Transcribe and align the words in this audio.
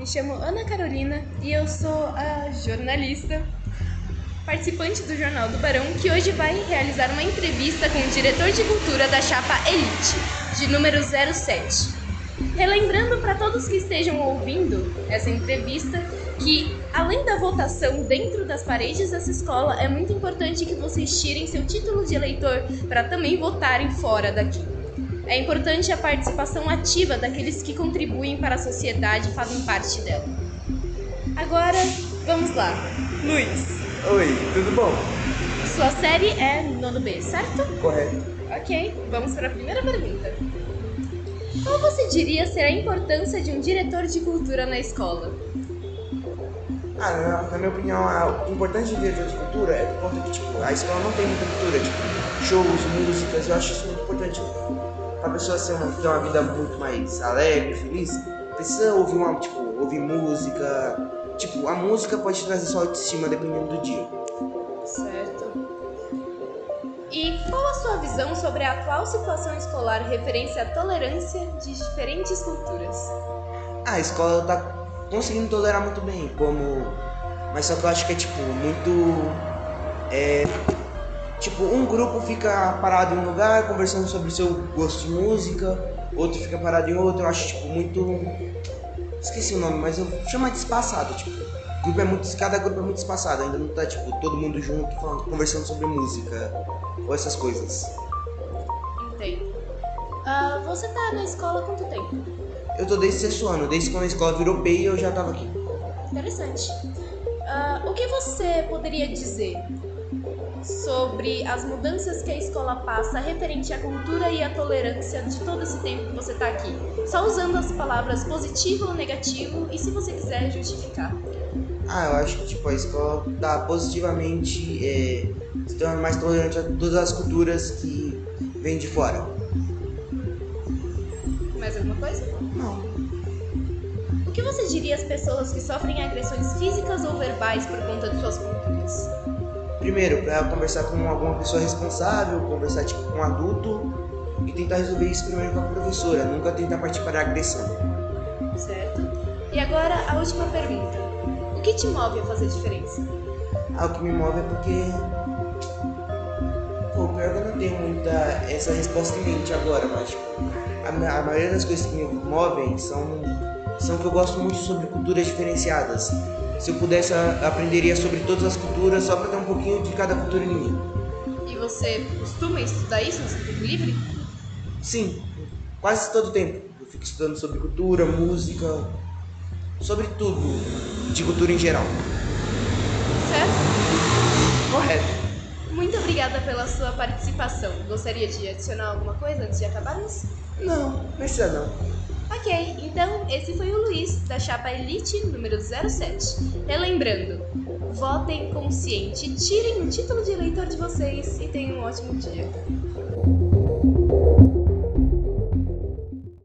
me 0.00 0.06
chamo 0.06 0.32
Ana 0.32 0.64
Carolina 0.64 1.22
e 1.42 1.52
eu 1.52 1.68
sou 1.68 2.06
a 2.16 2.50
jornalista 2.64 3.42
participante 4.46 5.02
do 5.02 5.14
Jornal 5.14 5.50
do 5.50 5.58
Barão 5.58 5.84
que 6.00 6.10
hoje 6.10 6.30
vai 6.30 6.54
realizar 6.70 7.10
uma 7.10 7.22
entrevista 7.22 7.86
com 7.90 7.98
o 7.98 8.08
diretor 8.08 8.50
de 8.50 8.64
cultura 8.64 9.06
da 9.08 9.20
chapa 9.20 9.60
Elite, 9.68 10.58
de 10.58 10.68
número 10.68 11.02
07. 11.04 11.90
Relembrando 12.56 13.18
para 13.18 13.34
todos 13.34 13.68
que 13.68 13.76
estejam 13.76 14.18
ouvindo 14.18 14.90
essa 15.10 15.28
entrevista 15.28 16.00
que, 16.38 16.74
além 16.94 17.22
da 17.26 17.36
votação 17.36 18.02
dentro 18.04 18.46
das 18.46 18.62
paredes 18.62 19.10
dessa 19.10 19.30
escola, 19.30 19.82
é 19.82 19.86
muito 19.86 20.14
importante 20.14 20.64
que 20.64 20.76
vocês 20.76 21.20
tirem 21.20 21.46
seu 21.46 21.66
título 21.66 22.06
de 22.06 22.14
eleitor 22.14 22.64
para 22.88 23.04
também 23.04 23.38
votarem 23.38 23.90
fora 23.90 24.32
daqui. 24.32 24.79
É 25.30 25.38
importante 25.38 25.92
a 25.92 25.96
participação 25.96 26.68
ativa 26.68 27.16
daqueles 27.16 27.62
que 27.62 27.72
contribuem 27.72 28.38
para 28.40 28.56
a 28.56 28.58
sociedade 28.58 29.28
e 29.28 29.32
fazem 29.32 29.60
parte 29.64 30.00
dela. 30.02 30.24
Agora, 31.36 31.78
vamos 32.26 32.52
lá. 32.56 32.74
Luiz, 33.22 33.80
Oi, 34.10 34.50
tudo 34.52 34.72
bom? 34.72 35.20
sua 35.64 35.88
série 35.92 36.30
é 36.30 36.64
nono 36.64 36.98
B, 37.00 37.22
certo? 37.22 37.62
Correto. 37.80 38.26
Ok, 38.60 39.04
vamos 39.08 39.32
para 39.34 39.46
a 39.46 39.50
primeira 39.50 39.80
pergunta. 39.82 40.34
Qual 41.62 41.78
você 41.80 42.08
diria 42.08 42.44
ser 42.46 42.62
a 42.62 42.72
importância 42.72 43.40
de 43.40 43.52
um 43.52 43.60
diretor 43.60 44.06
de 44.08 44.18
cultura 44.22 44.66
na 44.66 44.80
escola? 44.80 45.32
Ah, 46.98 47.16
na, 47.16 47.42
na 47.52 47.58
minha 47.58 47.70
opinião, 47.70 48.02
a- 48.02 48.48
o 48.48 48.52
importante 48.52 48.90
de 48.90 48.96
diretor 48.96 49.26
de 49.28 49.36
cultura 49.36 49.76
é 49.76 49.86
por 49.86 50.00
conta 50.10 50.20
que 50.22 50.32
tipo, 50.32 50.60
a 50.60 50.72
escola 50.72 51.00
não 51.04 51.12
tem 51.12 51.28
muita 51.28 51.46
cultura, 51.46 51.78
tipo, 51.80 52.02
shows, 52.42 52.84
músicas, 52.86 53.48
eu 53.48 53.54
acho 53.54 53.72
isso 53.72 53.86
muito 53.86 54.02
importante. 54.02 54.42
Pra 55.20 55.30
pessoa 55.30 55.58
ser 55.58 55.74
uma, 55.74 55.92
ter 55.92 56.08
uma 56.08 56.20
vida 56.20 56.42
muito 56.42 56.78
mais 56.78 57.20
alegre, 57.20 57.74
feliz, 57.74 58.10
precisa 58.54 58.94
ouvir 58.94 59.16
uma, 59.16 59.34
tipo, 59.36 59.58
ouvir 59.80 60.00
música. 60.00 60.96
Tipo, 61.36 61.68
a 61.68 61.74
música 61.74 62.18
pode 62.18 62.44
trazer 62.44 62.66
sua 62.66 62.82
autoestima 62.82 63.28
dependendo 63.28 63.66
do 63.66 63.82
dia. 63.82 64.06
Certo. 64.84 65.50
E 67.10 67.38
qual 67.50 67.66
a 67.68 67.74
sua 67.74 67.96
visão 67.96 68.34
sobre 68.36 68.62
a 68.62 68.72
atual 68.72 69.04
situação 69.04 69.56
escolar 69.56 70.02
referente 70.08 70.58
à 70.58 70.64
tolerância 70.66 71.44
de 71.62 71.74
diferentes 71.74 72.40
culturas? 72.42 72.96
Ah, 73.86 73.94
a 73.94 74.00
escola 74.00 74.42
tá 74.44 74.56
conseguindo 75.10 75.48
tolerar 75.48 75.82
muito 75.82 76.00
bem, 76.02 76.28
como. 76.38 76.86
Mas 77.52 77.66
só 77.66 77.74
que 77.74 77.84
eu 77.84 77.88
acho 77.88 78.06
que 78.06 78.12
é 78.12 78.16
tipo, 78.16 78.40
muito. 78.40 79.34
É. 80.10 80.44
Tipo, 81.40 81.64
um 81.64 81.86
grupo 81.86 82.20
fica 82.20 82.78
parado 82.82 83.14
em 83.14 83.18
um 83.18 83.24
lugar 83.24 83.66
conversando 83.66 84.06
sobre 84.06 84.28
o 84.28 84.30
seu 84.30 84.52
gosto 84.76 85.06
de 85.06 85.10
música, 85.10 85.82
outro 86.14 86.38
fica 86.38 86.58
parado 86.58 86.90
em 86.90 86.94
outro, 86.94 87.22
eu 87.22 87.26
acho 87.28 87.48
tipo 87.48 87.68
muito. 87.68 88.20
Esqueci 89.22 89.54
o 89.54 89.58
nome, 89.58 89.78
mas 89.78 89.98
eu 89.98 90.06
chamo 90.28 90.50
de 90.50 90.58
espaçado, 90.58 91.14
tipo. 91.14 91.30
Grupo 91.82 91.98
é 91.98 92.04
muito, 92.04 92.36
cada 92.36 92.58
grupo 92.58 92.78
é 92.80 92.82
muito 92.82 92.98
espaçado, 92.98 93.42
ainda 93.42 93.56
não 93.56 93.68
tá 93.68 93.86
tipo 93.86 94.20
todo 94.20 94.36
mundo 94.36 94.60
junto 94.60 94.94
falando- 94.96 95.24
conversando 95.24 95.64
sobre 95.66 95.86
música 95.86 96.52
ou 97.06 97.14
essas 97.14 97.34
coisas. 97.36 97.86
Entendo. 99.14 99.54
Ah, 100.26 100.60
você 100.66 100.86
tá 100.88 101.12
na 101.14 101.24
escola 101.24 101.60
há 101.60 101.62
quanto 101.62 101.84
tempo? 101.86 102.22
Eu 102.78 102.86
tô 102.86 102.96
desde 102.96 103.20
sexto 103.20 103.48
ano, 103.48 103.66
desde 103.66 103.90
quando 103.90 104.02
a 104.02 104.06
escola 104.06 104.36
virou 104.36 104.60
PEI 104.62 104.88
eu 104.88 104.98
já 104.98 105.10
tava 105.10 105.30
aqui. 105.30 105.50
Interessante. 106.12 106.70
Ah, 107.46 107.82
o 107.86 107.94
que 107.94 108.06
você 108.08 108.66
poderia 108.68 109.08
dizer 109.08 109.54
sobre 110.64 111.46
as 111.46 111.64
mudanças 111.64 112.22
que 112.22 112.30
a 112.30 112.38
escola 112.38 112.76
passa 112.76 113.18
referente 113.18 113.72
à 113.72 113.78
cultura 113.78 114.30
e 114.30 114.42
à 114.42 114.50
tolerância 114.54 115.22
de 115.22 115.40
todo 115.40 115.62
esse 115.62 115.82
tempo 115.82 116.08
que 116.08 116.14
você 116.14 116.32
está 116.32 116.48
aqui? 116.48 116.74
Só 117.06 117.26
usando 117.26 117.56
as 117.56 117.72
palavras 117.72 118.24
positivo 118.24 118.86
ou 118.86 118.94
negativo 118.94 119.68
e 119.72 119.78
se 119.78 119.90
você 119.90 120.12
quiser 120.12 120.50
justificar. 120.50 121.16
Ah, 121.88 122.06
eu 122.06 122.16
acho 122.16 122.38
que 122.38 122.46
tipo, 122.48 122.68
a 122.68 122.74
escola 122.74 123.24
tá 123.40 123.60
positivamente 123.66 124.86
é, 124.86 125.34
se 125.66 125.76
tornando 125.76 126.02
mais 126.02 126.16
tolerante 126.16 126.58
a 126.58 126.62
todas 126.62 126.94
as 126.94 127.12
culturas 127.12 127.70
que 127.72 128.22
vêm 128.60 128.78
de 128.78 128.86
fora. 128.86 129.26
Mais 131.58 131.76
alguma 131.76 131.96
coisa? 131.96 132.24
Não. 132.54 132.78
O 134.26 134.32
que 134.32 134.42
você 134.42 134.68
diria 134.68 134.94
às 134.94 135.02
pessoas 135.04 135.52
que 135.52 135.60
sofrem 135.60 136.02
agressões 136.02 136.52
físicas 136.58 137.04
ou 137.04 137.18
verbais 137.18 137.66
por 137.66 137.78
conta 137.86 138.10
de 138.10 138.20
suas 138.20 138.38
culturas? 138.38 139.29
Primeiro, 139.80 140.22
para 140.22 140.44
conversar 140.44 140.84
com 140.84 141.08
alguma 141.08 141.36
pessoa 141.36 141.62
responsável, 141.62 142.38
conversar 142.40 142.84
tipo, 142.84 143.02
com 143.04 143.18
um 143.18 143.22
adulto 143.22 143.92
e 144.46 144.52
tentar 144.52 144.76
resolver 144.76 145.06
isso 145.06 145.24
primeiro 145.24 145.54
com 145.54 145.60
a 145.60 145.62
professora, 145.62 146.24
nunca 146.24 146.52
tentar 146.52 146.78
partir 146.78 147.00
para 147.00 147.18
a 147.18 147.22
agressão. 147.22 147.66
Certo? 148.56 149.00
E 149.50 149.58
agora 149.58 149.94
a 150.06 150.18
última 150.18 150.44
pergunta. 150.48 150.98
O 151.56 151.62
que 151.62 151.74
te 151.74 151.86
move 151.86 152.20
a 152.20 152.22
fazer 152.24 152.48
diferença? 152.48 153.02
Ah, 153.76 153.86
o 153.86 153.90
que 153.90 154.02
me 154.02 154.12
move 154.12 154.38
é 154.38 154.42
porque. 154.42 154.84
Pô, 156.94 157.08
pior 157.08 157.32
que 157.32 157.38
eu 157.38 157.44
não 157.46 157.58
tenho 157.58 157.78
muita 157.78 158.10
essa 158.50 158.72
resposta 158.72 159.18
em 159.18 159.24
mente 159.24 159.52
agora, 159.54 159.86
mas 159.88 160.10
tipo, 160.10 160.22
a, 160.84 161.18
a 161.18 161.22
maioria 161.22 161.52
das 161.52 161.64
coisas 161.64 161.86
que 161.86 161.96
me 161.96 162.04
movem 162.04 162.76
são, 162.76 163.22
são 163.78 163.96
que 163.96 164.04
eu 164.04 164.10
gosto 164.10 164.38
muito 164.40 164.56
sobre 164.58 164.86
culturas 164.88 165.26
diferenciadas. 165.26 166.12
Se 166.60 166.70
eu 166.70 166.74
pudesse, 166.74 167.14
aprenderia 167.14 167.96
sobre 167.96 168.20
todas 168.20 168.44
as 168.44 168.56
culturas 168.56 169.04
só 169.04 169.16
pra 169.16 169.28
ter 169.28 169.36
um 169.36 169.44
pouquinho 169.44 169.82
de 169.82 169.92
cada 169.92 170.14
cultura 170.14 170.44
em 170.44 170.48
mim. 170.48 170.78
E 171.48 171.56
você 171.56 172.06
costuma 172.18 172.60
estudar 172.60 173.00
isso 173.00 173.22
no 173.22 173.28
seu 173.28 173.46
tempo 173.46 173.64
livre? 173.64 173.94
Sim, 174.82 175.22
quase 175.80 176.12
todo 176.12 176.32
tempo. 176.32 176.68
Eu 176.78 176.86
fico 176.86 177.02
estudando 177.02 177.38
sobre 177.38 177.60
cultura, 177.60 178.04
música, 178.04 178.66
sobre 179.80 180.06
tudo 180.18 180.60
de 181.14 181.24
cultura 181.24 181.50
em 181.50 181.58
geral. 181.58 181.84
Certo? 183.26 184.70
Correto. 184.70 185.30
Muito 185.72 185.96
obrigada 185.96 186.40
pela 186.42 186.66
sua 186.66 186.92
participação. 186.92 187.72
Gostaria 187.88 188.28
de 188.28 188.48
adicionar 188.48 188.90
alguma 188.90 189.14
coisa 189.14 189.44
antes 189.44 189.58
de 189.58 189.64
acabarmos? 189.64 190.24
Não, 190.60 191.04
não 191.04 191.12
precisa 191.12 191.46
não. 191.52 192.19
Ok, 192.30 192.76
então 192.82 193.26
esse 193.28 193.54
foi 193.54 193.70
o 193.72 193.82
Luiz, 193.82 194.20
da 194.28 194.38
chapa 194.38 194.70
Elite 194.70 195.26
número 195.26 195.60
07. 195.60 196.36
Relembrando, 196.66 197.42
votem 197.92 198.52
consciente, 198.52 199.34
tirem 199.34 199.82
o 199.82 199.90
título 199.90 200.24
de 200.24 200.32
eleitor 200.32 200.66
de 200.66 200.76
vocês 200.76 201.40
e 201.40 201.48
tenham 201.48 201.78
um 201.78 201.82
ótimo 201.82 202.14
dia. 202.14 202.48